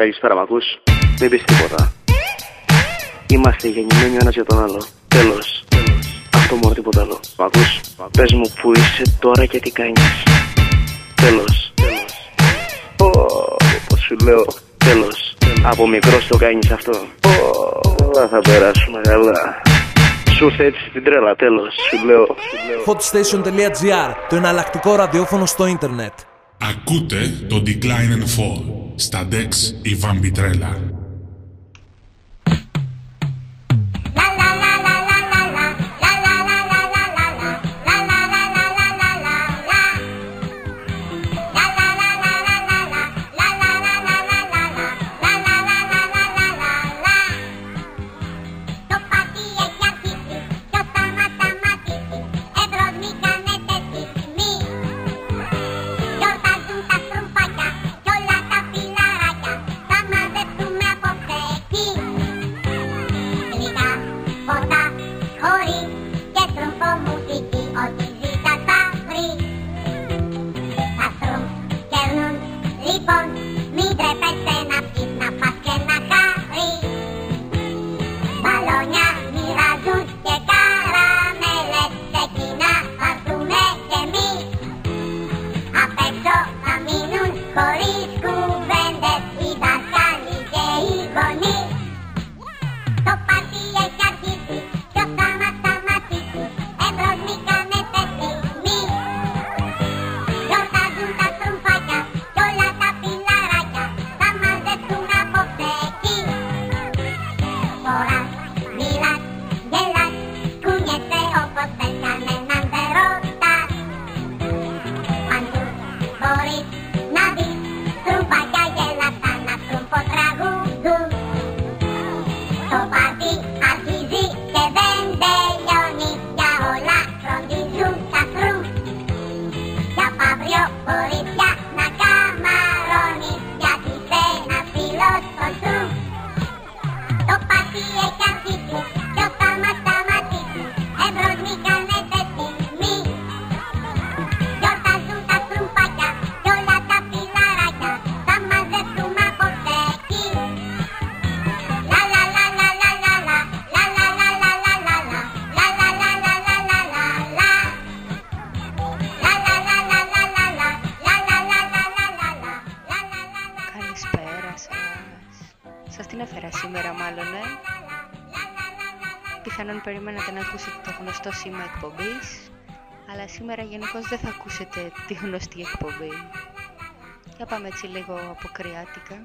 Καλησπέρα, 0.00 0.34
μακούς. 0.34 0.64
Δεν 1.18 1.28
πεις 1.28 1.42
τίποτα. 1.44 1.92
Είμαστε 3.26 3.68
γεννημένοι 3.68 4.14
ο 4.14 4.18
ένας 4.20 4.34
για 4.34 4.44
τον 4.44 4.62
άλλο. 4.62 4.84
Τέλος. 5.08 5.64
Τέλος. 5.68 6.22
Αυτό 6.34 6.54
μόνο 6.54 6.74
τίποτα 6.74 7.00
άλλο. 7.00 7.20
Μ' 7.36 8.10
Πες 8.10 8.32
μου 8.32 8.52
που 8.60 8.72
είσαι 8.72 9.02
τώρα 9.20 9.46
και 9.46 9.60
τι 9.60 9.70
κάνεις. 9.70 10.22
Τέλος. 11.14 11.72
Τέλος. 11.74 12.12
Πώς 13.88 14.00
σου 14.00 14.16
λέω. 14.24 14.44
Τέλος. 14.76 15.36
Από 15.64 15.88
μικρός 15.88 16.26
το 16.26 16.36
κάνεις 16.36 16.70
αυτό. 16.70 16.92
Όλα 18.04 18.28
θα 18.28 18.40
περάσουμε 18.40 19.00
καλά. 19.02 19.62
Σου 20.36 20.44
ήρθε 20.44 20.64
έτσι 20.64 20.90
την 20.92 21.04
τρέλα, 21.04 21.36
τέλος. 21.36 21.74
Σου 21.90 22.06
λέω. 22.06 22.26
Hotstation.gr, 22.86 24.14
το 24.28 24.36
εναλλακτικό 24.36 24.94
ραδιόφωνο 24.94 25.46
στο 25.46 25.66
ίντερνετ. 25.66 26.12
Ακούτε 26.70 27.44
το 27.48 27.62
Decline 27.66 28.12
and 28.18 28.26
Fall. 28.36 28.83
Στα 28.96 29.28
DEX 29.30 29.48
η 29.82 29.94
Βαμπιτρέλα. 29.94 30.93
γνωστό 171.04 171.32
σήμα 171.32 171.62
εκπομπής, 171.74 172.50
αλλά 173.10 173.28
σήμερα 173.28 173.62
γενικώς 173.62 174.08
δεν 174.08 174.18
θα 174.18 174.28
ακούσετε 174.28 174.92
τη 175.06 175.14
γνωστή 175.14 175.60
εκπομπή. 175.60 176.10
Για 177.36 177.46
πάμε 177.46 177.68
έτσι 177.68 177.86
λίγο 177.86 178.14
αποκριάτικα. 178.30 179.16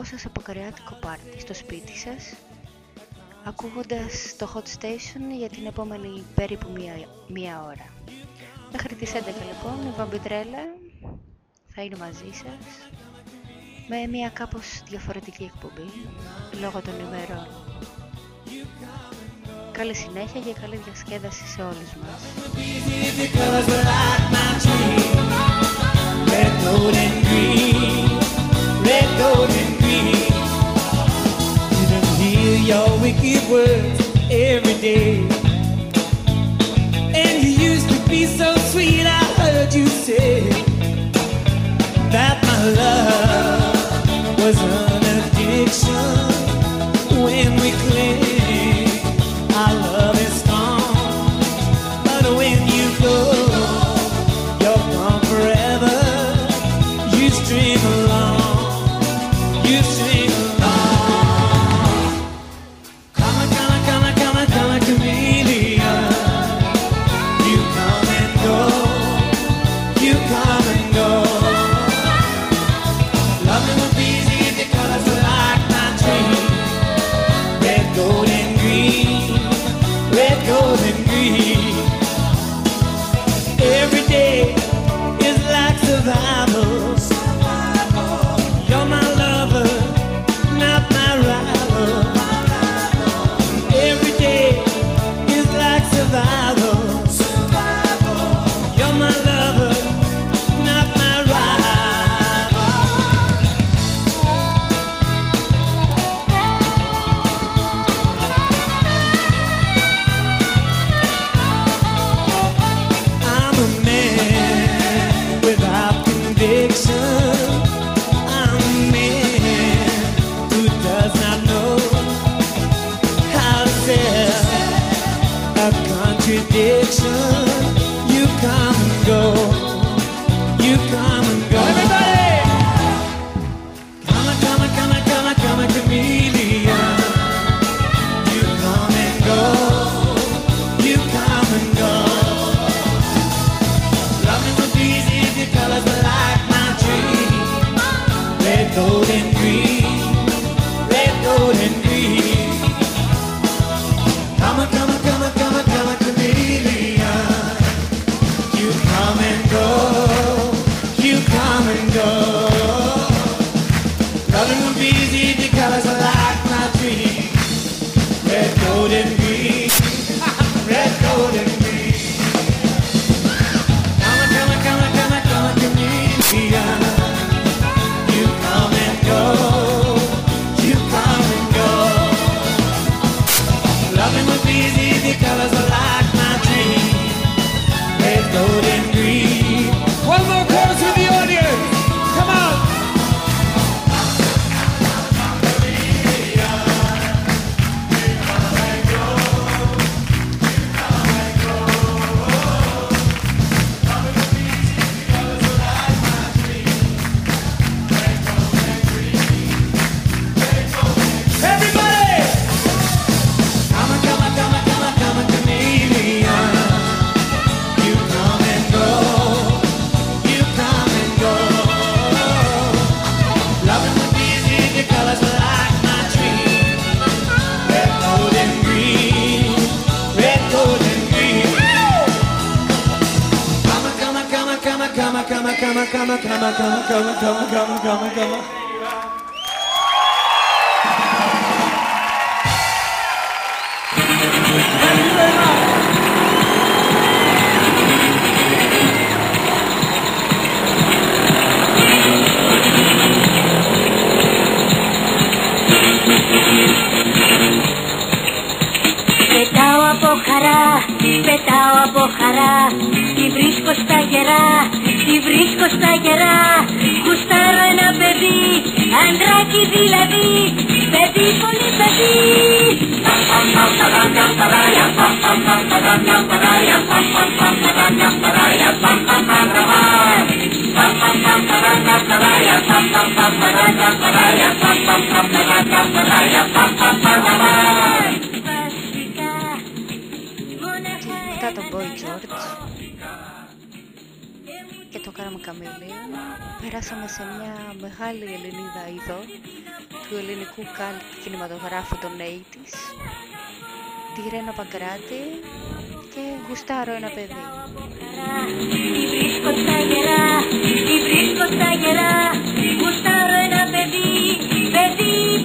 δικό 0.00 0.10
σας 0.10 0.26
αποκορεάτικο 0.26 0.94
πάρτι 1.00 1.40
στο 1.40 1.54
σπίτι 1.54 1.96
σας 1.96 2.34
ακούγοντας 3.44 4.36
το 4.38 4.48
Hot 4.54 4.78
Station 4.78 5.38
για 5.38 5.48
την 5.48 5.66
επόμενη 5.66 6.22
περίπου 6.34 6.70
μία, 6.74 6.94
μία 7.28 7.62
ώρα. 7.62 7.86
Μέχρι 8.72 8.94
τις 8.94 9.12
11 9.12 9.16
λοιπόν 9.16 9.86
η 9.86 9.94
Βαμπιτρέλα 9.96 10.62
θα 11.74 11.82
είναι 11.82 11.96
μαζί 11.96 12.30
σας 12.32 12.90
με 13.88 14.06
μία 14.10 14.28
κάπως 14.28 14.82
διαφορετική 14.88 15.42
εκπομπή 15.54 15.90
λόγω 16.60 16.80
των 16.80 16.94
ημερών. 17.06 17.46
Καλή 19.72 19.94
συνέχεια 19.94 20.40
και 20.40 20.60
καλή 20.60 20.76
διασκέδαση 20.76 21.46
σε 21.46 21.62
όλους 21.62 21.92
μας. 22.02 22.20
You 29.88 31.86
don't 31.88 32.16
hear 32.20 32.58
your 32.58 32.88
wicked 33.00 33.42
words 33.50 34.00
every 34.30 34.74
day. 34.74 35.26
And 37.14 37.42
you 37.42 37.50
used 37.50 37.88
to 37.88 38.08
be 38.08 38.26
so 38.26 38.57
Μετά 291.34 291.52
τον 291.54 291.64
Boy 291.72 291.86
και 294.90 294.98
το 294.98 295.10
κάναμε 295.10 295.38
καμίλι. 295.40 295.90
περάσαμε 296.60 297.08
σε 297.08 297.22
μια 297.22 297.74
μεγάλη 297.80 298.22
Ελληνίδα 298.22 298.84
είδο 298.94 299.20
του 300.08 300.16
ελληνικού 300.16 300.62
καλτ 300.78 301.02
κινηματογράφου 301.22 301.96
των 301.98 302.10
80's 302.18 302.74
τη 304.14 304.28
Ρένα 304.28 304.52
Παγκράτη 304.52 305.22
que 306.14 306.36
gustaron 306.48 307.04
a 307.04 307.08
Pedri. 307.08 307.34
gustaron 312.80 313.52
a 313.52 313.66
Pedri, 313.72 314.70
Pedri 314.72 315.44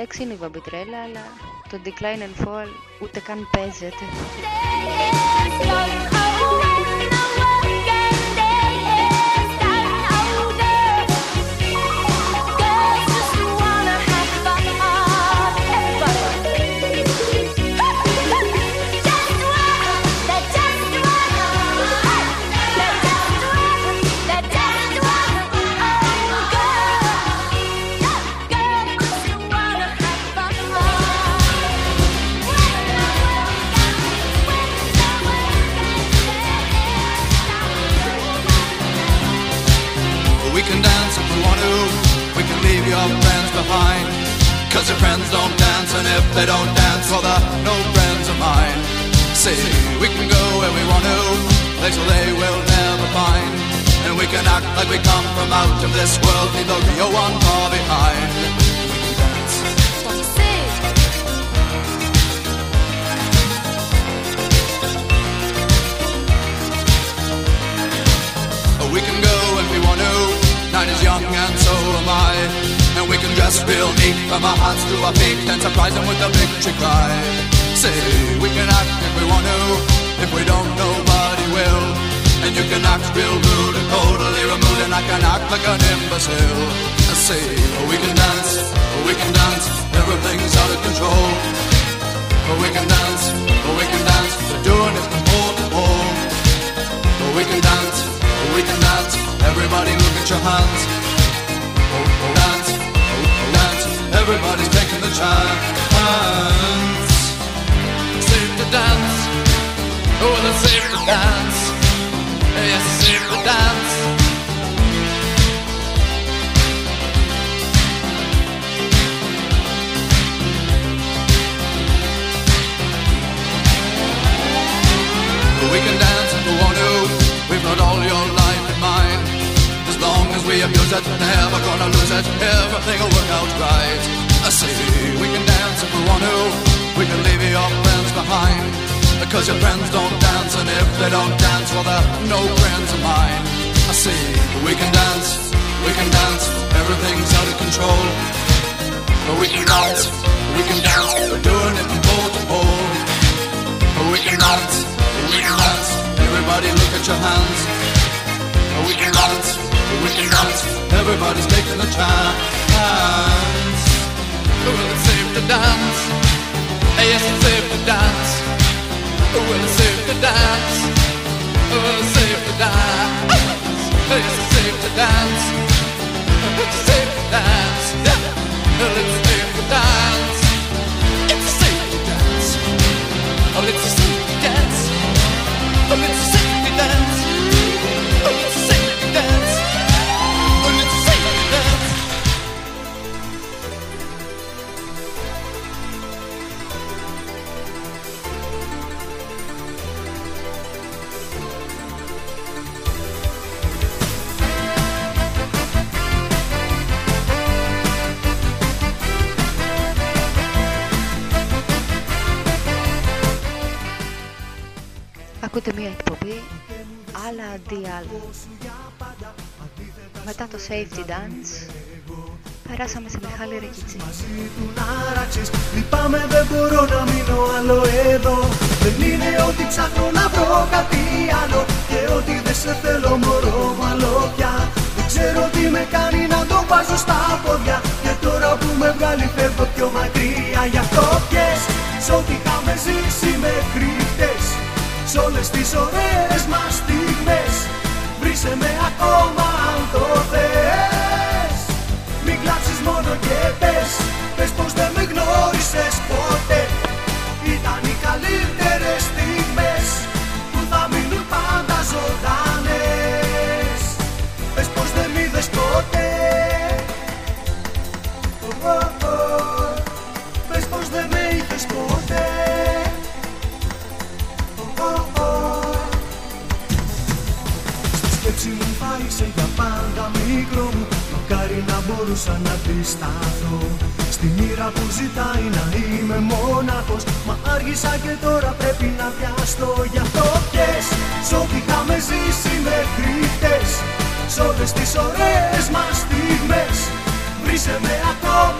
Εντάξει 0.00 0.22
είναι 0.22 0.32
η 0.32 0.36
βαμπιτρέλα, 0.36 1.02
αλλά 1.02 1.20
το 1.70 1.80
decline 1.84 2.22
and 2.22 2.46
fall 2.46 2.68
ούτε 3.00 3.20
καν 3.20 3.48
παίζεται. 3.50 4.04
We 144.00 144.72
can 144.72 144.90
dance, 144.96 145.52
we 145.84 145.92
can 145.92 146.08
dance. 146.08 146.48
Everything's 146.72 147.34
out 147.36 147.48
of 147.52 147.56
control. 147.60 148.00
But 149.28 149.36
we 149.36 149.46
can 149.52 149.60
dance, 149.68 150.08
we 150.56 150.62
can 150.64 150.80
dance. 150.80 151.12
We're 151.28 151.44
doing 151.44 151.74
it 151.76 151.84
from 151.84 152.00
pole 152.08 152.30
to 152.32 152.40
pole. 152.48 152.80
We 154.08 154.18
can 154.24 154.40
dance, 154.40 154.88
we 155.28 155.44
can 155.44 155.52
dance. 155.52 155.88
Everybody 156.16 156.72
look 156.80 156.92
at 156.96 157.04
your 157.04 157.20
hands. 157.20 157.60
We 158.88 158.96
can 158.96 159.12
dance, 159.12 159.48
we 160.00 160.10
can 160.16 160.28
dance. 160.32 160.60
Everybody's 160.96 161.48
taking 161.52 161.76
the 161.76 161.90
chance. 161.92 162.40
Well, 164.64 164.80
it's 164.80 165.04
safe 165.12 165.28
to 165.36 165.42
dance. 165.44 166.00
Yes, 167.04 167.20
it's 167.20 167.40
safe 167.44 167.66
to 167.68 167.78
dance. 167.84 168.30
Well, 169.36 169.60
it's 169.60 169.76
safe 169.76 170.00
to 170.08 170.14
dance. 170.24 170.76
Well, 171.68 172.00
it's 172.00 172.12
safe 172.16 172.40
to 172.48 172.54
dance. 172.56 173.69
It's 174.12 174.26
safe 174.26 174.82
to 174.82 174.96
dance. 174.96 175.44
It's 176.58 176.76
safe 176.84 177.14
to 177.14 177.30
dance. 177.30 177.94
Yeah. 178.04 179.29
Άλλα 217.68 217.76
αντί 217.76 217.86
άλλα. 217.96 219.34
Μετά 220.24 220.46
το 220.52 220.58
Safety 220.68 221.02
Dance, 221.10 221.52
περάσαμε 222.68 223.08
σε 223.08 223.18
Μιχάλη 223.24 223.56
Ρεκιτσί. 223.64 223.96
του 224.56 224.64
να 224.78 224.86
ράξεις 225.16 225.48
Λυπάμαι 225.74 226.20
δεν 226.28 226.44
μπορώ 226.50 226.82
να 226.94 227.00
μείνω 227.10 227.38
άλλο 227.56 227.78
εδώ. 228.14 228.36
Δεν 228.82 228.96
είναι 229.08 229.30
ότι 229.48 229.62
ψάχνω 229.72 230.06
να 230.18 230.24
βρω 230.34 230.68
κάτι 230.74 231.02
άλλο. 231.42 231.60
Και 231.88 232.00
ότι 232.18 232.34
δεν 232.44 232.56
σε 232.62 232.72
θέλω 232.82 233.12
μωρό 233.22 233.60
μου 233.76 233.84
άλλο 233.90 234.12
πια 234.36 234.52
Δεν 234.96 235.06
ξέρω 235.10 235.42
τι 235.54 235.62
με 235.74 235.82
κάνει 235.96 236.20
να 236.34 236.40
το 236.50 236.58
βάζω 236.68 236.96
στα 237.04 237.18
πόδια. 237.44 237.78
Και 238.02 238.12
τώρα 238.24 238.50
που 238.60 238.68
με 238.80 238.88
βγάλει 238.96 239.26
φεύγω 239.36 239.66
πιο 239.74 239.86
μακριά. 239.96 240.62
Γι' 240.72 240.82
αυτό 240.84 241.04
πιες 241.28 241.60
Σ' 242.04 242.10
ό,τι 242.18 242.32
είχαμε 242.38 242.72
ζήσει 242.84 243.30
μέχρι 243.46 243.88
χτες. 244.10 244.44
Σ' 245.10 245.16
όλες 245.26 245.46
τις 245.54 245.68
ωραίες 245.84 246.42
μας 246.52 246.72
στιγμές 246.80 246.99
Βρίσκε 248.42 248.56
με 248.64 248.72
ακόμα 248.90 249.46
αν 249.70 249.80
το 249.92 250.04
θες. 250.30 251.58
Μην 252.24 252.36
κλάψεις 252.42 252.80
μόνο 252.88 253.12
και 253.26 253.38
πες 253.60 253.90
Πες 254.36 254.50
πως 254.56 254.72
δεν 254.72 254.90
με 254.96 255.02
γνώρισες 255.10 255.94
ποτέ. 256.08 256.62
Ήταν 257.54 257.80
οι 257.90 257.94
καλύτερες 258.04 258.69
μπορούσα 282.10 282.40
να 282.44 282.52
αντισταθώ. 282.52 283.58
Στη 284.10 284.26
μοίρα 284.36 284.68
που 284.74 284.84
ζητάει 284.98 285.46
να 285.56 285.64
είμαι 285.76 286.18
μόναχος 286.32 287.02
Μα 287.26 287.34
άργησα 287.54 287.92
και 288.04 288.14
τώρα 288.24 288.54
πρέπει 288.58 288.88
να 288.98 289.06
βιαστώ. 289.18 289.72
Γι' 289.92 290.02
αυτό 290.06 290.24
πιες 290.50 290.86
Σ' 291.28 291.32
ό,τι 291.40 291.56
είχαμε 291.60 291.96
ζήσει 292.08 292.54
μέχρι 292.68 293.12
χτες 293.34 293.70
Σ' 294.34 294.40
όλες 294.48 294.70
τις 294.72 294.90
ωραίες 295.06 295.64
μας 295.74 295.94
στιγμές 296.02 296.76
Βρίσκε 297.44 297.76
με 297.84 297.94
ακόμα 298.12 298.59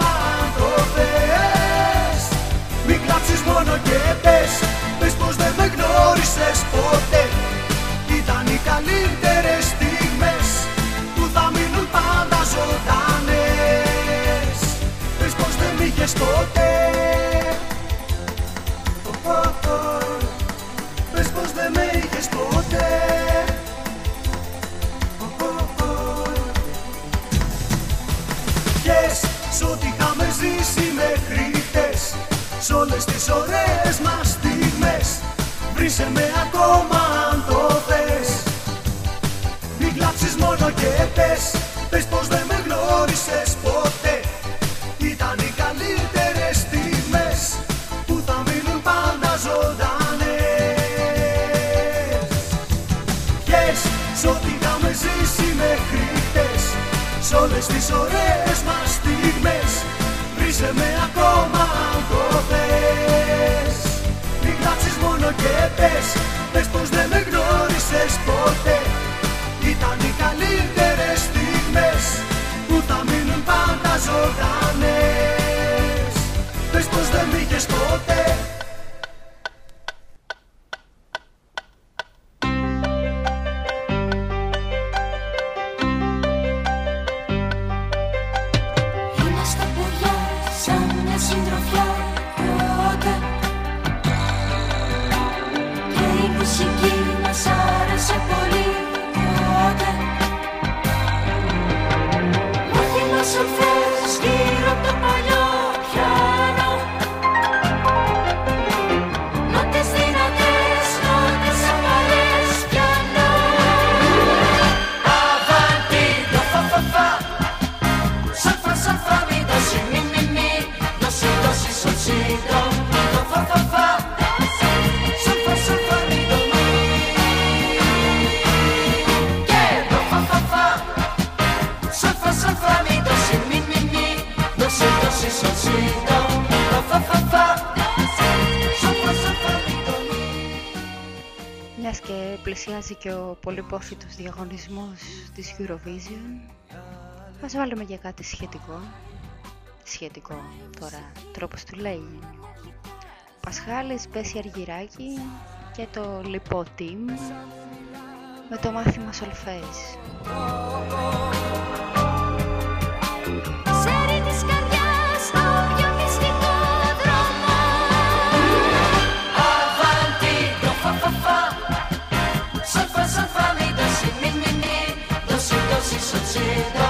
και 143.01 143.13
ο 143.13 143.37
πολυπόθητος 143.43 144.17
διαγωνισμός 144.17 145.01
της 145.35 145.55
Eurovision. 145.59 146.51
Ας 147.45 147.53
βάλουμε 147.55 147.83
για 147.83 147.97
κάτι 147.97 148.23
σχετικό. 148.23 148.81
Σχετικό 149.85 150.35
τώρα, 150.81 151.13
τρόπος 151.33 151.65
του 151.65 151.77
λέγει 151.77 152.19
Πασχάλης, 153.41 154.09
πεσεί 154.09 154.39
Αργυράκη 154.39 155.21
και 155.77 155.87
το 155.93 156.23
λοιπό 156.25 156.65
team 156.79 157.11
με 158.51 158.57
το 158.57 158.71
μάθημα 158.71 159.11
Solface. 159.13 159.99
So. 176.13 176.90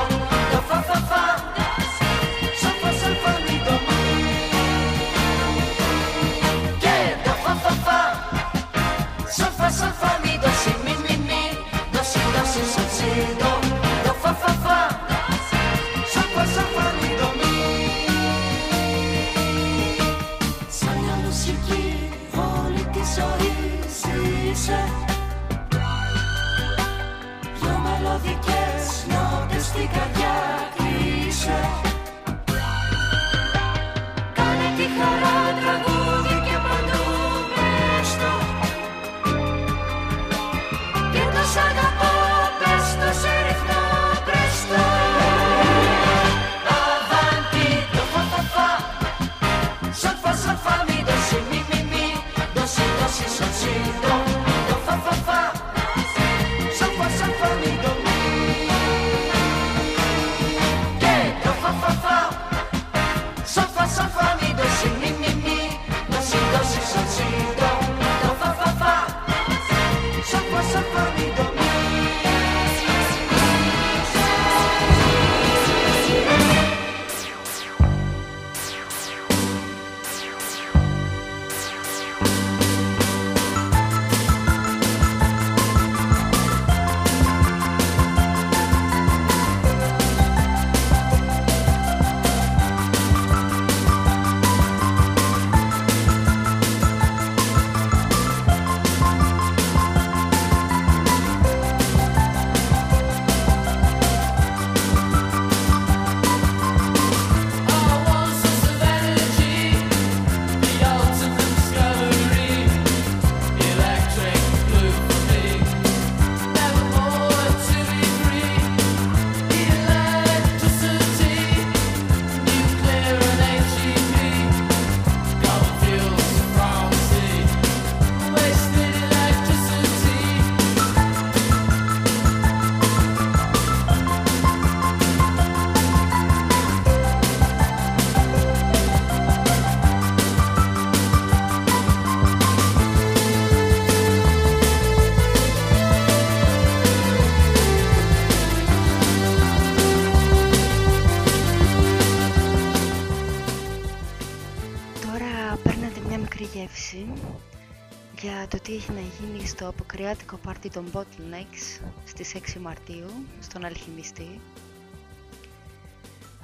τι 158.63 158.75
έχει 158.75 158.93
να 158.93 159.01
γίνει 159.01 159.47
στο 159.47 159.69
αποκριάτικο 159.69 160.37
πάρτι 160.37 160.71
των 160.71 160.85
Bottlenecks 160.93 161.81
στις 162.05 162.35
6 162.35 162.61
Μαρτίου, 162.61 163.11
στον 163.41 163.65
Αλχημιστή. 163.65 164.41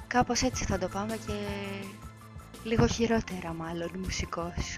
Κάπως 0.07 0.41
έτσι 0.41 0.65
θα 0.65 0.77
το 0.77 0.87
πάμε 0.87 1.17
και 1.27 1.33
λίγο 2.63 2.87
χειρότερα 2.87 3.53
μάλλον 3.53 3.89
μουσικός. 4.03 4.77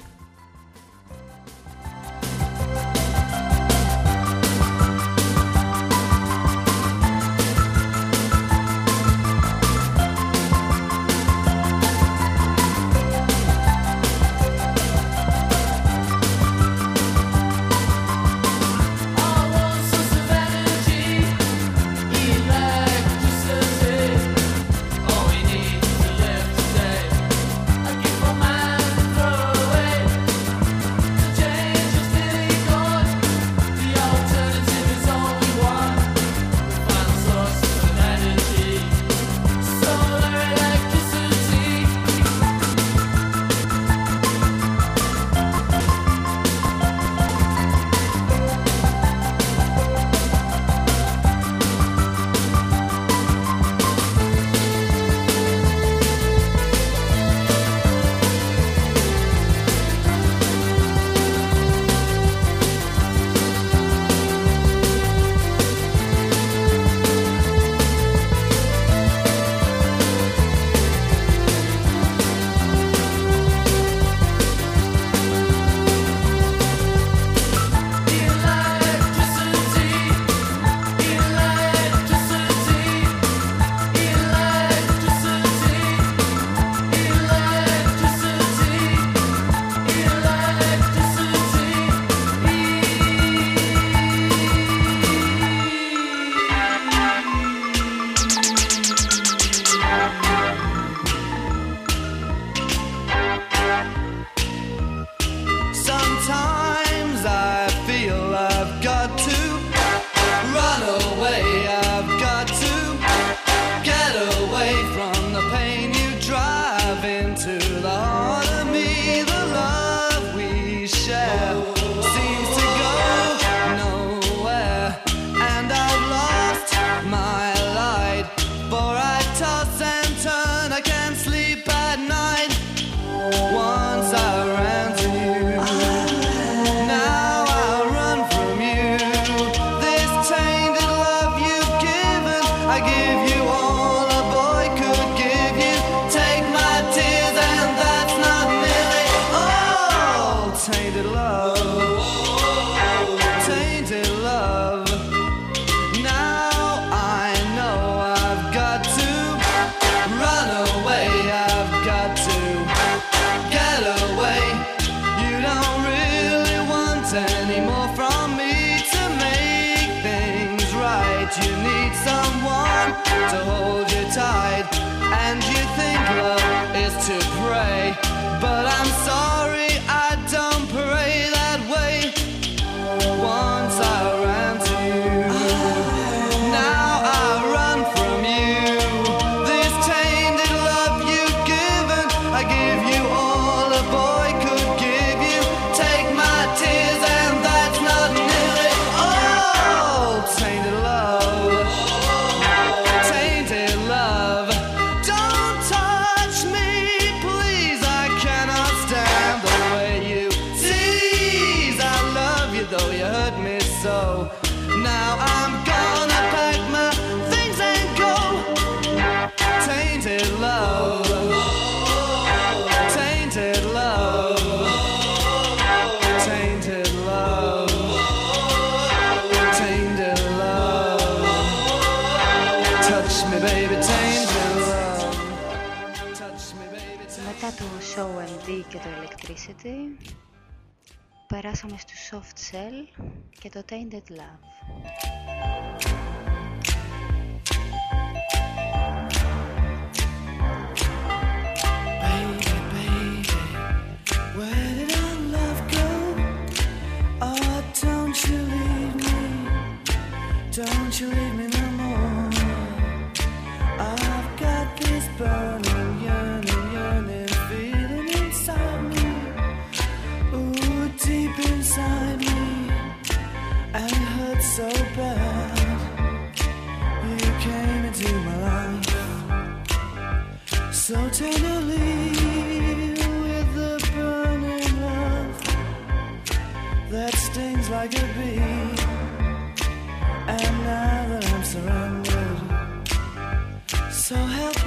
Electricity 239.29 240.05
περάσαμε 241.27 241.75
στο 241.77 241.93
Soft 242.09 242.51
Cell 242.51 243.05
και 243.39 243.49
το 243.49 243.63
Tainted 243.69 244.11
Love. 244.11 244.41
Oh, 257.21 257.63
don't 260.51 260.99
you 260.99 261.07
leave 261.17 261.35
me 261.39 261.47
no 261.57 261.65
more. 261.79 262.29
I've 263.89 264.29
got 264.39 264.67
this 264.77 265.05
burden. 265.17 265.48
So 280.89 280.97
tenderly 281.09 281.77
with 283.21 283.49
the 283.53 283.91
burning 283.93 284.81
love 284.81 285.37
that 286.89 287.13
stings 287.13 287.69
like 287.69 287.93
a 287.93 288.05
bee. 288.15 288.39
And 290.35 290.55
now 290.63 291.05
that 291.09 291.25
I'm 291.31 291.43
surrounded, 291.43 292.37
so 293.93 294.15
help 294.15 294.58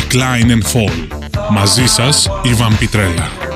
Decline 0.09 0.51
and 0.51 0.63
Fall. 0.73 1.07
Μαζί 1.49 1.85
σας, 1.87 2.29
Ιβαν 2.43 2.77
Πιτρέλα. 2.77 3.46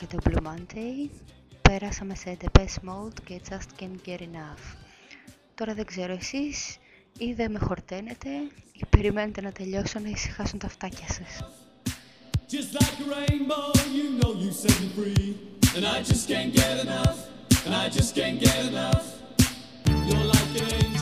έρχεται 0.00 0.16
ο 0.16 0.20
Blue 0.24 0.46
Monday, 0.46 1.10
πέρασαμε 1.62 2.14
σε 2.14 2.36
The 2.40 2.60
Best 2.60 2.88
mode 2.88 3.22
και 3.24 3.40
just 3.48 3.82
can't 3.82 4.08
get 4.08 4.20
enough. 4.20 4.76
Τώρα 5.54 5.74
δεν 5.74 5.84
ξέρω 5.84 6.12
εσείς, 6.12 6.76
ή 7.18 7.32
δεν 7.32 7.50
με 7.50 7.58
χορταίνετε, 7.58 8.28
ή 8.72 8.86
περιμένετε 8.90 9.40
να 9.40 9.52
τελειώσω 9.52 9.98
να 9.98 10.08
ησυχάσουν 10.08 10.58
τα 10.58 10.66
αυτάκια 10.66 11.06
σας. 11.08 11.50
Just 12.50 12.72
like 12.80 12.98
a 13.04 13.08
rainbow, 13.16 13.66
you 13.96 14.06
know 14.18 14.32
you 14.42 14.50
set 14.62 14.76
me 14.82 14.88
free. 14.96 15.26
And 15.76 15.84
I 15.96 15.98
just 16.10 16.24
can't 16.32 16.52
get 16.60 16.74
enough, 16.84 17.18
and 17.64 17.74
I 17.82 17.86
just 17.98 18.10
can't 18.18 18.38
get 18.46 18.58
enough. 18.70 19.06
You're 20.06 20.26
like 20.34 20.52
an 20.60 20.68
angel. 20.80 20.97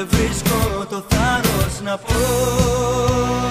δεν 0.00 0.08
βρίσκω 0.10 0.86
το 0.88 1.04
θάρρος 1.08 1.80
να 1.84 1.98
πω. 1.98 3.49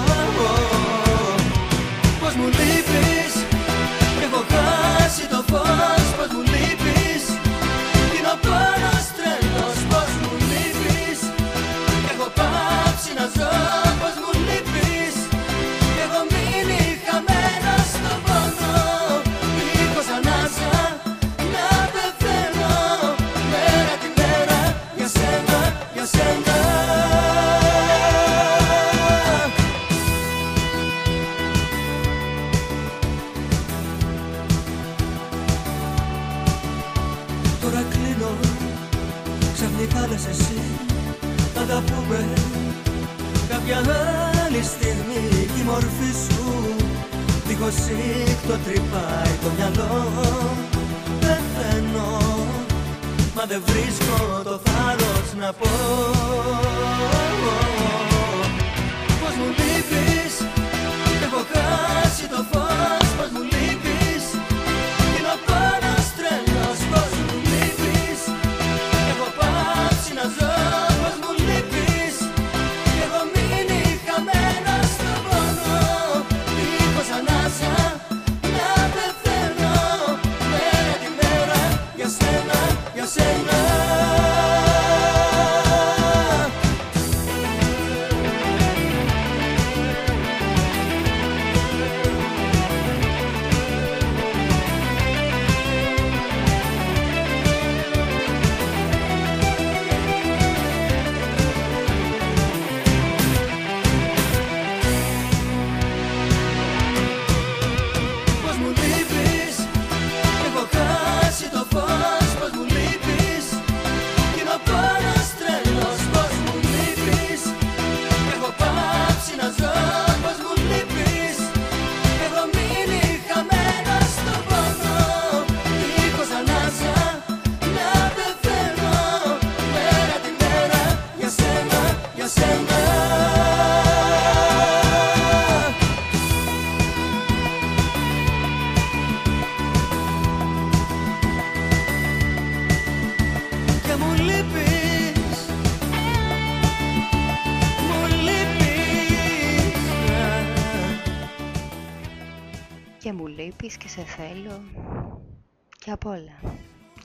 απ' 156.02 156.06
όλα. 156.06 156.54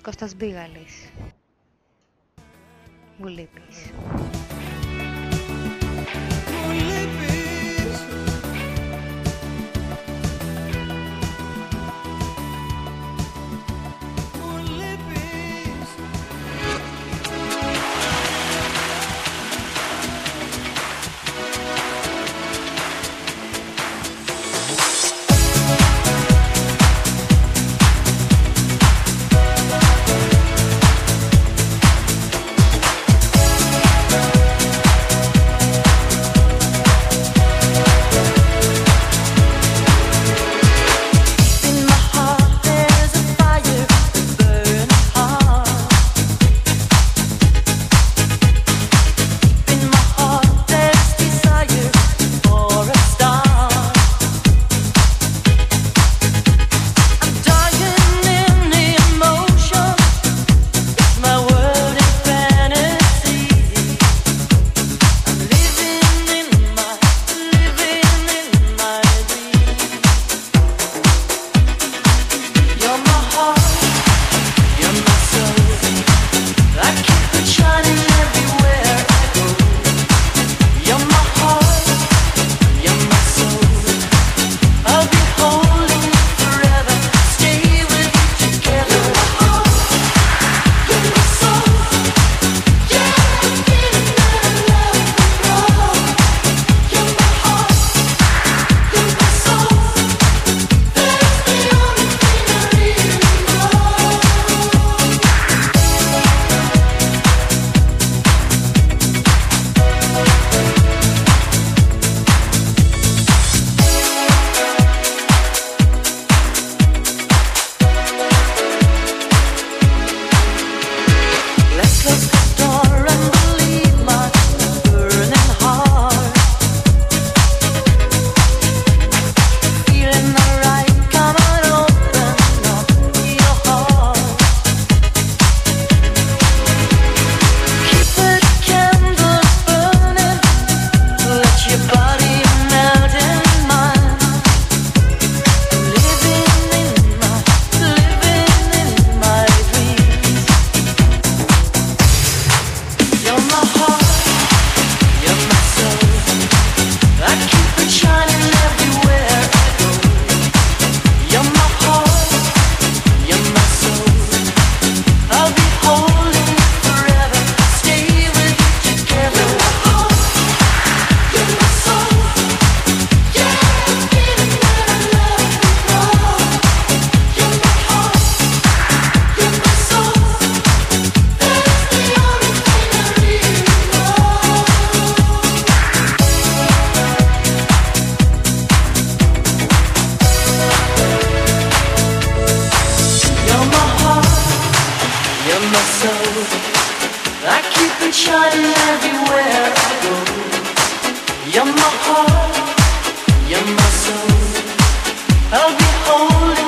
Κώστας 0.02 0.36
Μπίγαλης. 0.36 1.10
You're 195.48 195.60
my 195.60 195.84
soul. 196.02 196.44
I 197.46 197.62
keep 197.74 197.94
it 198.08 198.16
shining 198.16 198.74
everywhere 198.90 199.74
I 199.78 199.92
go. 200.02 200.16
You're 201.54 201.66
my 201.66 201.92
heart. 202.06 202.56
You're 203.48 203.70
my 203.80 203.90
soul. 204.04 204.34
I'll 205.54 205.78
be 205.78 205.90
holding. 206.08 206.65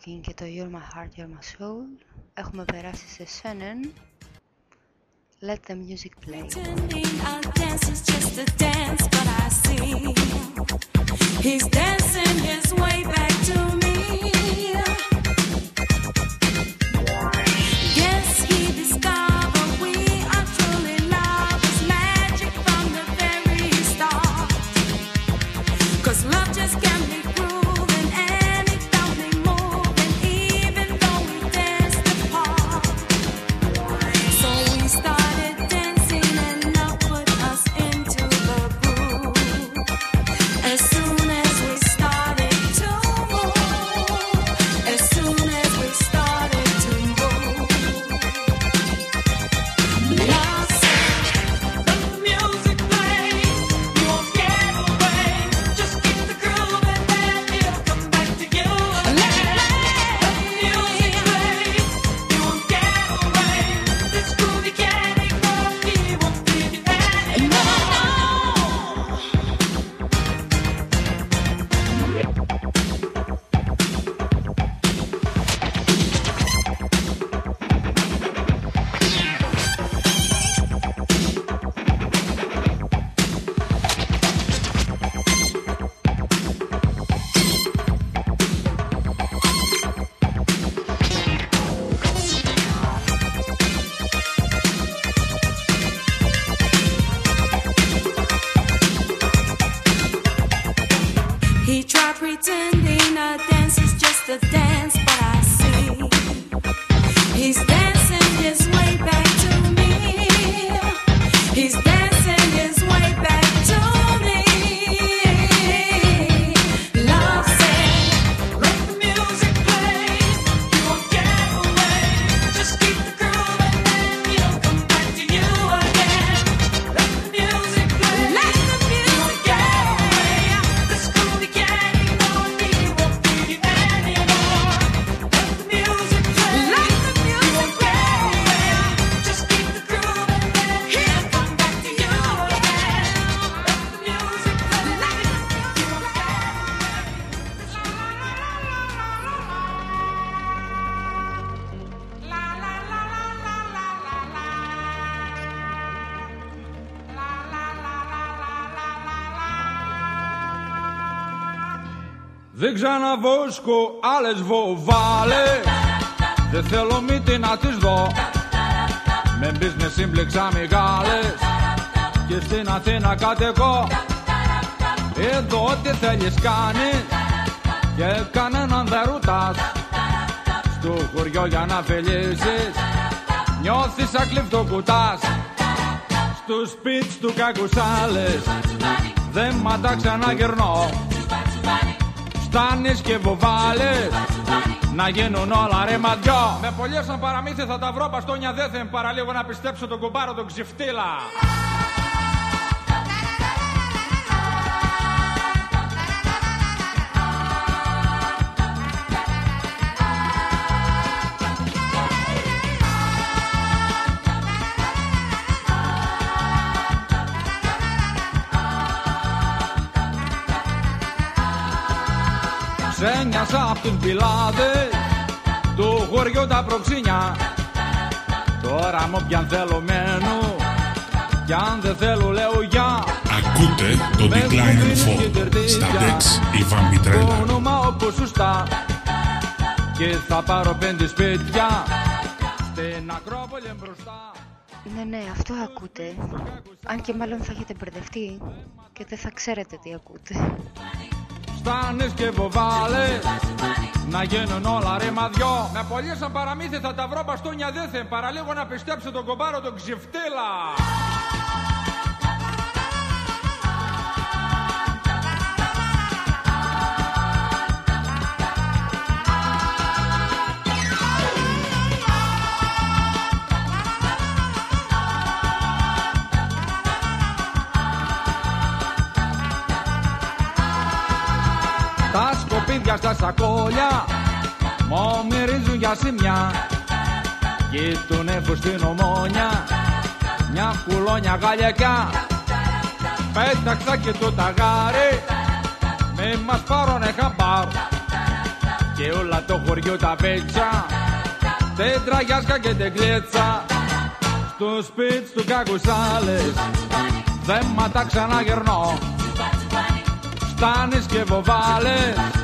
Talking 0.00 0.20
και 0.20 0.34
το 0.34 0.44
You're 0.44 0.70
My 0.70 0.96
Heart, 0.96 1.18
You're 1.18 1.28
My 1.28 1.62
Soul 1.62 2.06
έχουμε 2.34 2.64
περάσει 2.64 3.08
σε 3.08 3.26
Shannon 3.42 3.88
Let 5.40 5.70
the 5.70 5.74
music 5.74 6.12
play 6.26 6.46
Pretending 6.48 7.20
our 7.30 7.42
dance 7.52 7.88
is 7.88 8.02
just 8.12 8.38
a 8.38 8.46
dance, 8.64 9.02
but 9.14 9.26
I 9.42 9.48
see 9.62 10.14
he's 11.46 11.66
dancing 11.80 12.36
his 12.50 12.66
way 12.82 12.98
back 13.14 13.34
to 13.48 13.58
me. 13.82 13.86
Ξαναβόσκω 162.81 163.79
άλλες 164.15 164.41
βοβάλες. 164.41 165.63
Δεν 166.51 166.63
θέλω 166.63 167.01
μύτη 167.01 167.37
να 167.37 167.57
τις 167.57 167.75
δω. 167.77 168.11
Με 169.39 169.51
business 169.59 169.91
σύμπλεξα 169.95 170.49
μεγάλες. 170.53 171.33
Και 172.27 172.39
στην 172.45 172.69
Αθήνα 172.69 173.15
κατοικώ. 173.15 173.87
Εδώ 175.31 175.75
τι 175.83 175.89
θέλεις 175.89 176.33
κάνεις. 176.41 177.03
Και 177.95 178.23
κανέναν 178.31 178.85
δεν 178.85 179.01
ρουτάς 179.05 179.55
Στο 180.79 180.95
χωριό 181.15 181.45
για 181.45 181.65
να 181.69 181.81
φιλήσεις. 181.81 182.73
Νιώθεις 183.61 184.09
σαν 184.09 184.29
κλειφτοκουτάς 184.29 185.19
Στους 186.43 186.69
σπίτς 186.69 187.17
του 187.21 187.33
κακουσάλες 187.35 188.41
Δεν 189.31 189.55
μ' 189.55 189.81
τα 189.81 189.95
ξαναγυρνώ 189.95 191.10
Στάνες 192.53 193.01
και 193.01 193.17
βοβάλες. 193.17 194.09
Να 194.95 195.09
γίνουν 195.09 195.51
όλα 195.51 195.85
ρε 195.89 195.97
μαντιό 195.97 196.57
Με 196.61 196.73
πολλές 196.77 197.05
σαν 197.05 197.19
παραμύθι 197.19 197.63
θα 197.65 197.79
τα 197.79 197.91
βρω 197.91 198.09
Παστόνια 198.09 198.53
δεν 198.53 198.69
θα 198.69 198.85
παραλίγο 198.91 199.31
να 199.31 199.43
πιστέψω 199.43 199.87
τον 199.87 199.99
κουμπάρο 199.99 200.33
τον 200.33 200.47
ξυφτήλα 200.47 201.09
Ξένιασα 223.03 223.69
απ' 223.69 223.77
την 223.81 223.99
πιλάδε 223.99 224.89
του 225.75 226.07
χωριού 226.11 226.47
τα 226.47 226.63
προξίνια 226.63 227.35
Τώρα 228.61 229.07
μου 229.07 229.25
πιαν 229.27 229.47
θέλω 229.47 229.81
μένω 229.85 230.55
κι 231.45 231.53
αν 231.53 231.79
δεν 231.81 231.95
θέλω 231.95 232.29
λέω 232.29 232.61
για 232.69 233.03
Ακούτε 233.37 233.97
το 234.17 234.23
Decline 234.23 234.81
and 234.83 234.97
Fall 235.03 235.67
στα 235.67 235.87
Dex 235.87 236.55
Ιβάν 236.59 236.83
το 236.83 236.89
Μητρέλα. 236.89 237.37
όνομα 237.41 237.79
όπως 237.79 238.13
σωστά 238.13 238.67
και 239.97 240.17
θα 240.27 240.41
πάρω 240.41 240.75
πέντε 240.79 241.07
σπίτια 241.07 241.83
στην 242.71 243.11
Ακρόπολη 243.11 243.71
μπροστά 243.79 244.31
Ναι, 244.95 245.03
ναι, 245.03 245.23
αυτό 245.31 245.53
ακούτε. 245.53 246.15
Αν 246.85 247.01
και 247.01 247.13
μάλλον 247.13 247.39
θα 247.39 247.51
έχετε 247.51 247.73
μπερδευτεί 247.79 248.37
και 248.93 249.05
δεν 249.09 249.17
θα 249.17 249.31
ξέρετε 249.33 249.77
τι 249.83 249.93
ακούτε. 249.93 250.55
Στάνες 251.63 252.11
και 252.11 252.29
βοβάλες 252.29 253.21
Να 254.09 254.23
γίνουν 254.23 254.65
όλα 254.65 254.97
ρε 254.97 255.11
μαδιό 255.11 255.69
Με 255.73 255.85
πολλές 255.89 256.17
σαν 256.17 256.31
παραμύθι 256.31 256.77
θα 256.79 256.93
τα 256.93 257.07
βρω 257.07 257.23
μπαστούνια 257.25 257.71
δέθεν 257.71 258.07
Παραλίγο 258.07 258.53
να 258.53 258.65
πιστέψω 258.65 259.11
τον 259.11 259.25
κομπάρο 259.25 259.61
τον 259.61 259.75
ξυφτήλα 259.75 260.49
Τα 282.71 282.77
σκοπίδια 282.77 282.97
στα 282.97 283.13
σακόλια 283.13 284.05
Μου 284.87 285.25
μυρίζουν 285.29 285.75
για 285.75 285.95
σημιά 285.95 286.51
Κι 287.71 287.99
τον 288.07 288.27
έχω 288.27 288.55
στην 288.55 288.83
ομόνια 288.83 289.65
Μια 290.51 290.83
κουλόνια 290.87 291.39
γαλιακιά. 291.41 292.09
Πέταξα 293.33 293.97
και 293.97 294.11
το 294.11 294.31
ταγάρι 294.31 295.23
Μη 296.15 296.43
μας 296.45 296.59
πάρουνε 296.59 297.13
χαμπάρ. 297.19 297.67
Το 299.47 299.61
χωριό 299.67 299.97
τα 299.97 300.15
πέτσα 300.21 300.85
Τέντρα 301.75 302.21
γιάσκα 302.21 302.59
και 302.59 302.73
τεκλέτσα 302.73 303.65
Στο 304.55 304.81
σπίτι 304.83 305.31
του 305.35 305.43
κακουσάλες 305.47 306.53
Δέματα 307.43 308.05
ξαναγερνώ. 308.05 308.97
Στάνεις 310.55 311.05
και 311.05 311.23
βοβάλες 311.23 312.40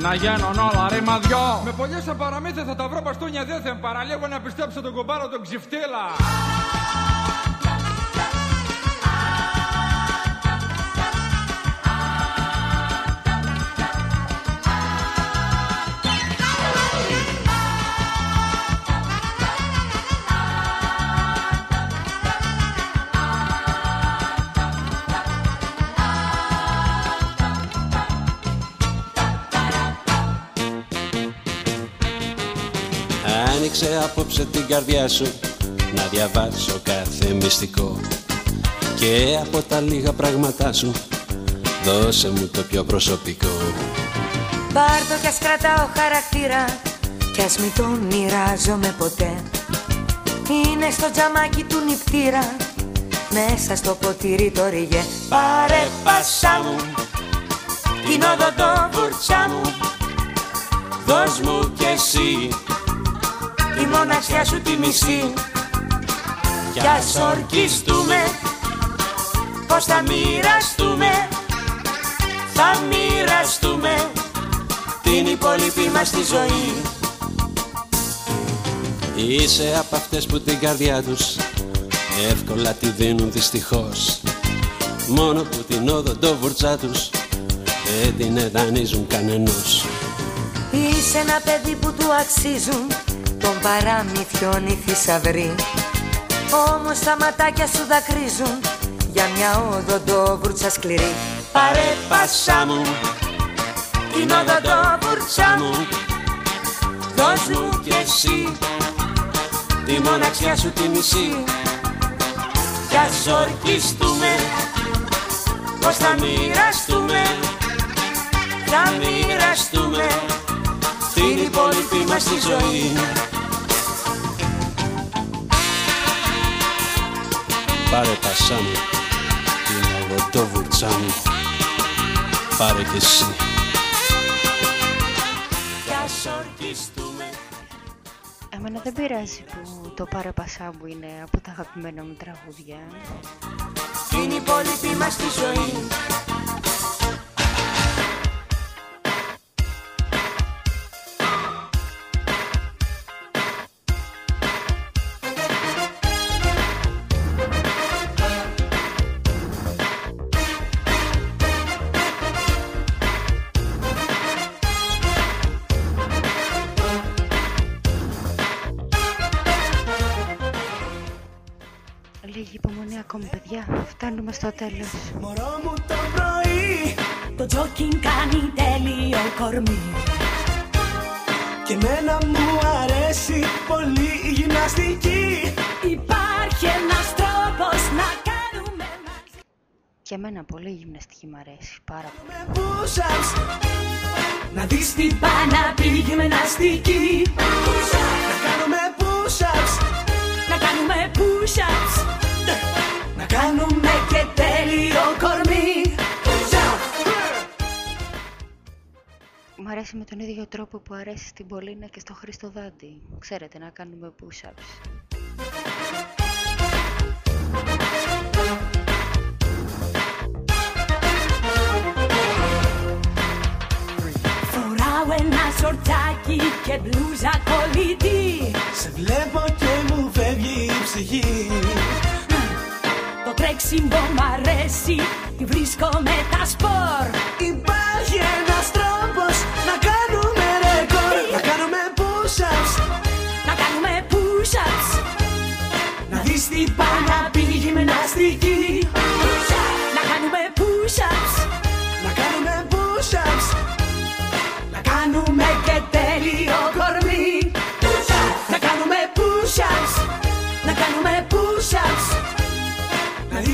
να 0.00 0.14
γίνουν 0.14 0.58
όλα 0.68 0.88
ρημαδιό 0.92 1.62
Με 1.64 1.72
πολλές 1.72 2.02
σε 2.02 2.14
παραμύθια 2.14 2.64
θα 2.64 2.74
τα 2.74 2.88
βρω 2.88 3.00
μπαστούνια 3.00 3.44
δεν 3.44 3.60
θα 3.62 3.76
παραλίγο 3.76 4.26
να 4.26 4.40
πιστέψω 4.40 4.80
τον 4.80 4.92
κομπάρο 4.94 5.28
τον 5.28 5.42
ξυφτήλα 5.42 6.04
απόψε 34.04 34.44
την 34.44 34.66
καρδιά 34.66 35.08
σου 35.08 35.26
να 35.94 36.02
διαβάσω 36.10 36.80
κάθε 36.82 37.32
μυστικό. 37.32 38.00
Και 38.96 39.38
από 39.42 39.62
τα 39.62 39.80
λίγα 39.80 40.12
πράγματά 40.12 40.72
σου 40.72 40.92
δώσε 41.84 42.30
μου 42.30 42.48
το 42.52 42.62
πιο 42.62 42.84
προσωπικό. 42.84 43.48
Πάρ' 44.72 45.06
το 45.08 45.14
κι 45.20 45.26
ας 45.26 45.38
κρατάω 45.38 45.86
χαρακτήρα 45.96 46.64
κι 47.34 47.42
ας 47.42 47.58
μην 47.58 47.72
τον 47.76 47.98
μοιράζομαι 48.10 48.94
ποτέ. 48.98 49.42
Είναι 50.48 50.90
στο 50.90 51.10
τζαμάκι 51.10 51.62
του 51.62 51.76
νηπτήρα 51.86 52.56
μέσα 53.30 53.76
στο 53.76 53.94
ποτήρι 53.94 54.50
το 54.50 54.68
ριγέ. 54.68 55.04
Πάρε 55.28 55.88
πάσα 56.04 56.60
μου 56.64 56.76
την 58.06 58.22
οδοντόβουρτσα 58.22 59.48
μου. 59.48 59.60
Δώσ' 61.06 61.40
μου 61.40 61.72
κι 61.78 61.84
εσύ 61.84 62.48
τη 62.48 62.69
μοναξιά 63.92 64.44
σου 64.44 64.60
τη 64.60 64.76
μισή. 64.76 65.32
Κι 66.72 66.80
ας 66.80 67.16
ορκιστούμε 67.16 68.20
πως 69.66 69.84
θα 69.84 70.02
μοιραστούμε 70.02 71.28
θα 72.62 72.78
μοιραστούμε 72.88 74.10
την 75.02 75.26
υπόλοιπη 75.26 75.90
μας 75.94 76.10
τη 76.10 76.22
ζωή. 76.22 76.72
Είσαι 79.28 79.74
από 79.78 79.96
αυτές 79.96 80.26
που 80.26 80.40
την 80.40 80.58
καρδιά 80.58 81.02
τους 81.02 81.36
εύκολα 82.30 82.72
τη 82.72 82.88
δίνουν 82.88 83.32
δυστυχώς. 83.32 84.20
Μόνο 85.08 85.42
που 85.42 85.56
την 85.68 85.88
οδοντόβουρτσα 85.88 86.76
τους 86.76 87.10
δεν 88.02 88.14
την 88.18 88.36
εδανίζουν 88.36 89.06
κανενός. 89.06 89.84
Είσαι 90.70 91.18
ένα 91.18 91.40
παιδί 91.44 91.74
που 91.74 91.92
του 91.98 92.06
αξίζουν 92.20 92.86
των 93.40 93.58
παραμυθιών 93.62 94.66
οι 94.66 94.82
θησαυροί 94.86 95.54
Όμως 96.74 96.98
τα 96.98 97.16
ματάκια 97.20 97.66
σου 97.66 97.86
δακρύζουν 97.88 98.60
για 99.12 99.24
μια 99.36 99.62
οδοντόβουρτσα 99.76 100.70
σκληρή. 100.70 101.14
Πάρε 101.52 101.96
πάσα 102.08 102.66
μου 102.66 102.82
την 104.12 104.30
οδοντόβουρτσα 104.30 105.56
μου. 105.58 105.86
Δώσ' 107.16 107.48
μου 107.48 107.80
κι 107.82 107.94
εσύ 108.02 108.56
τη 109.84 110.00
μοναξιά 110.00 110.56
σου 110.56 110.70
τη 110.70 110.88
μισή. 110.88 111.44
Κι 112.88 112.96
ας 112.96 113.26
ορκιστούμε 113.26 114.34
πως 115.80 115.96
θα 115.96 116.14
μοιραστούμε 116.20 117.22
θα 118.66 118.92
μοιραστούμε 118.98 120.06
την 121.20 121.38
υπόλοιπη 121.44 122.10
μας 122.10 122.24
τη 122.24 122.38
ζωή. 122.40 122.92
Πάρε 127.90 128.14
πασά 128.20 128.54
μου 128.54 128.76
την 129.66 130.16
οδοντόβουρτσά 130.16 130.86
μου 130.86 131.12
Πάρε 132.58 132.82
κι 132.82 132.96
εσύ. 132.96 133.24
Κι 135.84 135.92
ας 136.04 136.26
ορκιστούμε. 136.38 137.28
Εμένα 138.48 138.80
δεν 138.84 138.92
πειράζει 138.92 139.44
που 139.44 139.92
το 139.96 140.04
πάρε 140.04 140.32
πασά 140.32 140.72
μου 140.78 140.86
είναι 140.86 141.10
από 141.22 141.40
τα 141.40 141.50
αγαπημένα 141.50 142.02
μου 142.02 142.16
τραγούδια. 142.18 142.78
την 144.10 144.30
υπόλοιπη 144.30 144.96
μας 144.98 145.16
τη 145.16 145.24
ζωή 145.40 145.88
φτάνουμε 174.30 174.32
στο 174.32 174.52
τέλος. 174.52 174.90
Μωρό 175.20 175.60
μου 175.64 175.74
το 175.88 175.94
πρωί 176.14 176.94
Το 177.36 177.46
τζόκινγκ 177.46 177.92
κάνει 177.92 178.40
τέλειο 178.60 179.18
κορμί. 179.38 179.80
Και 181.66 181.72
εμένα 181.72 182.18
μου 182.26 182.58
αρέσει 182.82 183.44
πολύ 183.68 184.12
η 184.24 184.30
γυμναστική. 184.30 185.54
Υπάρχει 185.90 186.66
ένας 186.66 187.06
τρόπος 187.20 187.80
να 187.98 188.08
κάνουμε 188.30 188.84
Και 190.02 190.14
εμένα 190.14 190.44
πολύ 190.44 190.68
η 190.68 190.78
γυμναστική 190.82 191.26
μου 191.26 191.38
αρέσει, 191.40 191.78
πάρα 191.84 192.10
πολύ. 192.16 192.32
Push-ups 192.54 193.30
Να 194.54 194.64
δεις 194.64 194.94
τι 194.94 195.06
πάει 195.22 195.46
να 195.56 195.74
πει 195.74 195.88
γυμναστική. 195.88 197.22
Να 197.36 198.36
κάνουμε 198.46 198.82
push-ups 198.98 199.72
Να 200.50 200.56
κάνουμε 200.64 201.10
push-ups 201.18 202.29
Να 203.16 203.26
κάνουμε 203.26 203.90
και 204.08 204.24
τέλειο 204.34 205.04
κορμί 205.20 205.94
Μου 209.62 209.68
αρέσει 209.70 209.96
με 209.96 210.04
τον 210.04 210.18
ίδιο 210.18 210.46
τρόπο 210.46 210.78
που 210.78 210.94
αρέσει 210.94 211.26
στην 211.26 211.46
Πολίνα 211.46 211.86
και 211.86 212.00
στο 212.00 212.14
Χρήστο 212.14 212.50
Δάντη. 212.50 213.02
Ξέρετε, 213.18 213.58
να 213.58 213.68
κάνουμε 213.68 214.12
push-ups. 214.20 214.90
Φοράω 224.50 225.18
ένα 225.18 225.50
σορτσάκι 225.60 226.40
και 226.64 226.78
μπλούζα 226.82 227.30
κολλητή 227.44 228.50
Σε 228.74 228.90
βλέπω 228.90 229.44
και 229.58 229.94
μου 229.94 230.10
φεύγει 230.12 230.64
η 230.64 230.82
ψυχή 230.84 231.48
Το 233.30 233.36
τρέξιμο 233.36 234.00
μ' 234.16 234.22
αρέσει, 234.34 234.96
τη 235.38 235.44
βρίσκω 235.44 235.88
με 236.06 236.16
τα 236.32 236.42
σπορ. 236.52 237.04
Υπάρχει 237.52 238.18
ένας 238.36 238.66
τρόπος 238.76 239.36
να 239.68 239.74
κάνουμε 239.88 240.46
ρεκόρ. 240.64 241.14
Να 241.34 241.40
κάνουμε 241.48 241.80
push-ups. 242.00 242.72
Να 243.48 243.54
κάνουμε 243.60 243.92
push-ups. 244.12 244.88
Να 246.10 246.18
δεις 246.26 246.48
τι 246.48 246.62
πάει 246.78 247.00
να 247.10 247.18
πει 247.32 247.42
η 247.54 247.58
γυμναστική. 247.64 248.88
Να 249.96 250.02
κάνουμε 250.10 250.42
push-ups. 250.60 251.34
Να 252.04 252.10
κάνουμε 252.20 252.54
push-ups. 252.72 253.46
Να 254.74 254.80
κάνουμε 254.90 255.48
και 255.66 255.76
τέλειο 255.94 256.60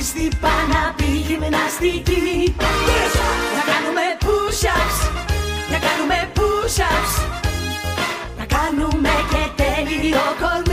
Να 0.06 0.12
δεις 0.12 0.30
τι 0.30 0.36
πάει 0.40 0.66
να 0.72 0.94
πει 0.96 1.04
η 1.04 1.16
γυμναστική 1.16 2.54
Να 3.56 3.62
κάνουμε 3.70 4.04
push-ups 4.24 4.98
Να 5.70 5.78
κάνουμε 5.86 6.18
push-ups. 6.36 7.12
Να 8.38 8.44
κάνουμε 8.44 9.12
και 9.30 9.62
τέλειο 9.62 10.24
κορμί 10.40 10.65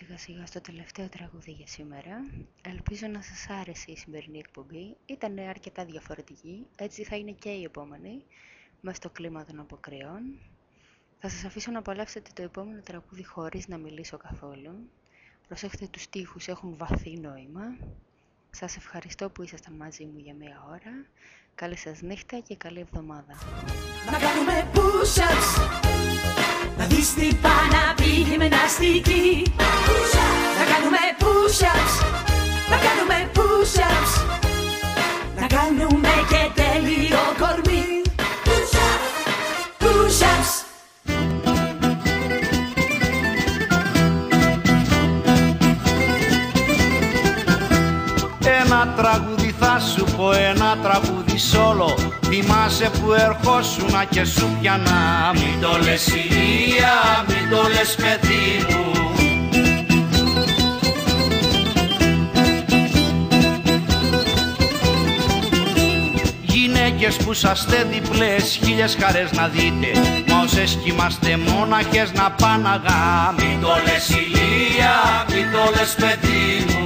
σιγά 0.00 0.18
σιγά 0.18 0.46
στο 0.46 0.60
τελευταίο 0.60 1.08
τραγούδι 1.08 1.50
για 1.50 1.66
σήμερα. 1.66 2.24
Ελπίζω 2.62 3.06
να 3.06 3.22
σας 3.22 3.48
άρεσε 3.48 3.90
η 3.90 3.96
σημερινή 3.96 4.38
εκπομπή. 4.38 4.96
Ήταν 5.06 5.38
αρκετά 5.38 5.84
διαφορετική, 5.84 6.66
έτσι 6.76 7.04
θα 7.04 7.16
είναι 7.16 7.30
και 7.30 7.50
η 7.50 7.62
επόμενη, 7.62 8.24
μες 8.80 8.96
στο 8.96 9.10
κλίμα 9.10 9.44
των 9.44 9.60
αποκρυών. 9.60 10.38
Θα 11.18 11.28
σας 11.28 11.44
αφήσω 11.44 11.70
να 11.70 11.78
απολαύσετε 11.78 12.30
το 12.34 12.42
επόμενο 12.42 12.80
τραγούδι 12.80 13.24
χωρίς 13.24 13.68
να 13.68 13.76
μιλήσω 13.76 14.16
καθόλου. 14.16 14.90
Προσέχετε 15.46 15.86
τους 15.86 16.02
στίχους, 16.02 16.48
έχουν 16.48 16.76
βαθύ 16.76 17.18
νόημα. 17.18 17.76
Σας 18.50 18.76
ευχαριστώ 18.76 19.30
που 19.30 19.42
ήσασταν 19.42 19.74
μαζί 19.74 20.04
μου 20.04 20.18
για 20.18 20.34
μία 20.34 20.64
ώρα. 20.68 21.06
Καλή 21.60 21.76
σας 21.76 22.00
νύχτα 22.02 22.38
και 22.48 22.56
καλή 22.56 22.80
εβδομάδα. 22.80 23.34
Να 24.10 24.18
κάνουμε 24.18 24.66
push-ups. 24.74 25.50
Να 26.78 26.84
δεις 26.84 27.14
τι 27.14 27.34
πάει 27.34 27.68
να 27.76 27.94
πει 27.94 28.10
γυμναστική 28.10 29.52
Να 30.58 30.64
κάνουμε 30.72 31.02
push-ups. 31.22 31.94
Να 32.70 32.76
κάνουμε 32.86 33.30
push-ups. 33.36 34.12
Να 35.40 35.46
κάνουμε 35.46 36.08
και 36.30 36.60
τέλειο 36.60 37.24
κορμί. 37.38 38.02
Push-ups. 39.80 40.52
Ένα 48.62 48.94
τραγούδι 48.96 49.54
θα 49.58 49.78
σου 49.78 50.04
πω, 50.16 50.32
ένα 50.32 50.78
τραγούδι 50.82 51.09
σόλο 51.38 52.10
Θυμάσαι 52.32 52.90
που 53.00 53.12
ερχόσουνα 53.12 54.04
και 54.04 54.24
σου 54.24 54.56
πιανά. 54.60 55.32
Μην 55.34 55.60
το 55.60 55.78
λες 55.84 56.06
ηλία, 56.06 57.24
μην 57.28 57.50
το 57.50 57.62
λες 57.68 57.94
παιδί 57.94 58.66
μου. 58.68 58.92
Γυναίκες 66.42 67.16
που 67.16 67.32
είσαστε 67.32 67.86
διπλές, 67.90 68.58
χίλιες 68.62 68.96
χαρές 69.00 69.32
να 69.32 69.48
δείτε. 69.48 70.00
Μα 70.28 70.40
όσες 70.42 70.78
κι 70.82 70.90
είμαστε 70.90 71.36
μόναχες 71.36 72.12
να 72.12 72.30
πάνε 72.30 72.68
αγά 72.68 73.34
Μην 73.36 73.60
το 73.60 73.68
λες 73.84 74.08
ηλία, 74.08 75.24
μην 75.28 75.50
το 75.52 75.72
λες 75.76 75.94
παιδί 75.98 76.64
μου 76.68 76.79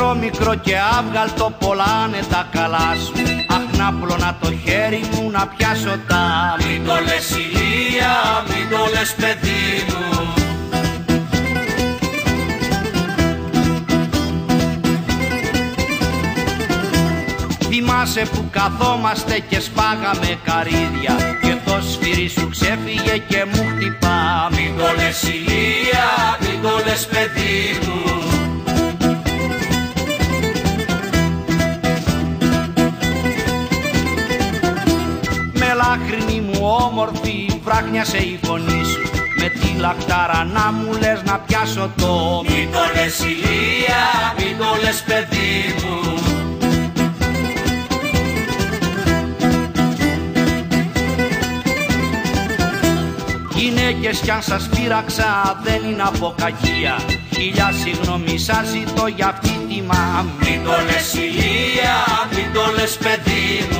Μικρό 0.00 0.14
μικρό 0.14 0.54
και 0.54 0.74
άβγαλτο 0.98 1.52
πολλάνε 1.58 2.20
τα 2.30 2.48
καλά 2.50 2.94
σου. 3.04 3.12
Αχ 3.48 3.78
να 3.78 3.92
πλώνα 3.92 4.36
το 4.40 4.52
χέρι 4.64 5.00
μου 5.12 5.30
να 5.30 5.46
πιάσω 5.46 5.98
τα 6.08 6.56
Μην 6.58 6.84
το 6.84 6.92
λες 6.92 7.30
ηλία, 7.30 8.14
μην 8.48 8.70
το 8.70 8.76
λες 8.94 9.14
παιδί 9.14 9.84
μου. 9.88 10.32
Θυμάσαι 17.68 18.22
που 18.32 18.44
καθόμαστε 18.50 19.38
και 19.48 19.60
σπάγαμε 19.60 20.38
καρύδια. 20.44 21.38
Και 21.42 21.56
το 21.64 21.78
σφυρί 21.90 22.28
σου 22.28 22.48
ξέφυγε 22.48 23.16
και 23.28 23.44
μου 23.44 23.66
χτυπά. 23.74 24.48
Μην 24.50 24.76
το 24.78 24.84
λες 24.96 25.22
ηλία, 25.22 26.08
μην 26.40 26.62
το 26.62 26.70
λες 26.86 27.06
παιδί 27.06 27.78
μου 27.86 28.39
Με 35.90 35.96
λάχρινη 35.96 36.40
μου 36.40 36.66
όμορφη 36.80 37.60
βράχνιασε 37.64 38.16
η 38.16 38.38
φωνή 38.42 38.84
σου. 38.84 39.00
Με 39.36 39.48
τη 39.48 39.78
λαχτάρα 39.78 40.44
να 40.44 40.72
μου 40.72 40.92
λες 40.92 41.22
να 41.24 41.38
πιάσω 41.38 41.90
το 41.96 42.42
Μην 42.48 42.72
το 42.72 42.78
λες 42.94 43.18
ηλία, 43.18 44.04
μην 44.38 44.58
το 44.58 44.64
λες 44.82 45.02
παιδί 45.06 45.74
μου. 45.82 45.98
Γυναίκες 53.54 54.18
κι 54.18 54.30
αν 54.30 54.42
σας 54.42 54.68
πείραξα 54.68 55.60
δεν 55.62 55.90
είναι 55.90 56.02
από 56.02 56.34
κακία. 56.36 56.98
Χίλια 57.34 57.72
συγγνώμη 57.82 58.38
σας 58.38 58.66
ζητώ 58.68 59.06
για 59.06 59.28
αυτή 59.28 59.60
τη 59.68 59.82
μα 59.82 60.26
Μην 60.38 60.64
το 60.64 60.70
λες 60.70 61.14
ηλία, 61.14 61.96
μην 62.34 62.52
το 62.52 62.60
λες 62.76 62.96
παιδί 62.96 63.68
μου. 63.70 63.79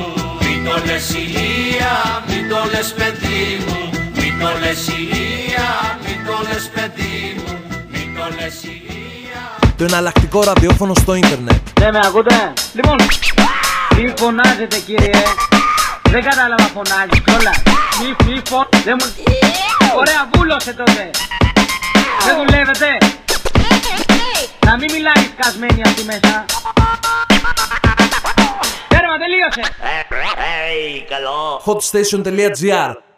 το 0.71 0.81
λες 0.85 1.09
ηλία, 1.09 2.23
μην 2.27 2.49
το 2.49 2.59
λες 2.71 2.93
παιδί 2.97 3.63
μου 3.67 3.89
Μην 4.15 4.39
το 4.39 4.49
λες 4.61 4.87
ηλία, 4.87 5.67
μην 6.05 6.25
το 6.25 6.35
λες 6.47 6.69
παιδί 6.73 7.35
μου 7.37 7.59
Μην 7.91 8.15
το 8.15 8.25
λες 8.37 8.63
ηλία 8.63 9.43
Το 9.77 9.83
εναλλακτικό 9.83 10.43
ραδιόφωνο 10.43 10.93
στο 10.93 11.15
ίντερνετ. 11.15 11.61
Ναι, 11.79 11.91
με 11.91 11.99
ακούτε; 12.05 12.53
Λοιπόν, 12.73 12.95
μη 13.95 14.13
φωνάζετε 14.17 14.77
κύριε. 14.85 15.21
Δεν 16.09 16.23
κατάλαβα 16.23 16.67
φωνάζει 16.75 17.17
κιόλας. 17.25 17.61
Μη, 17.99 18.09
μη 18.25 18.41
φων... 18.49 18.67
Δεν 18.85 18.95
μου... 18.99 19.07
Ωραία, 19.97 20.21
βούλωσε 20.33 20.73
τότε. 20.73 21.09
Δεν 22.25 22.35
δουλεύετε. 22.39 22.87
Να 24.65 24.77
μην 24.77 24.91
μιλάει 24.91 25.23
σκασμένη 25.33 25.81
αυτή 25.85 26.03
μέσα. 26.03 26.45
Τέρμα, 29.11 29.25
τελείωσε. 29.25 29.61
Hotstation.gr 31.65 33.10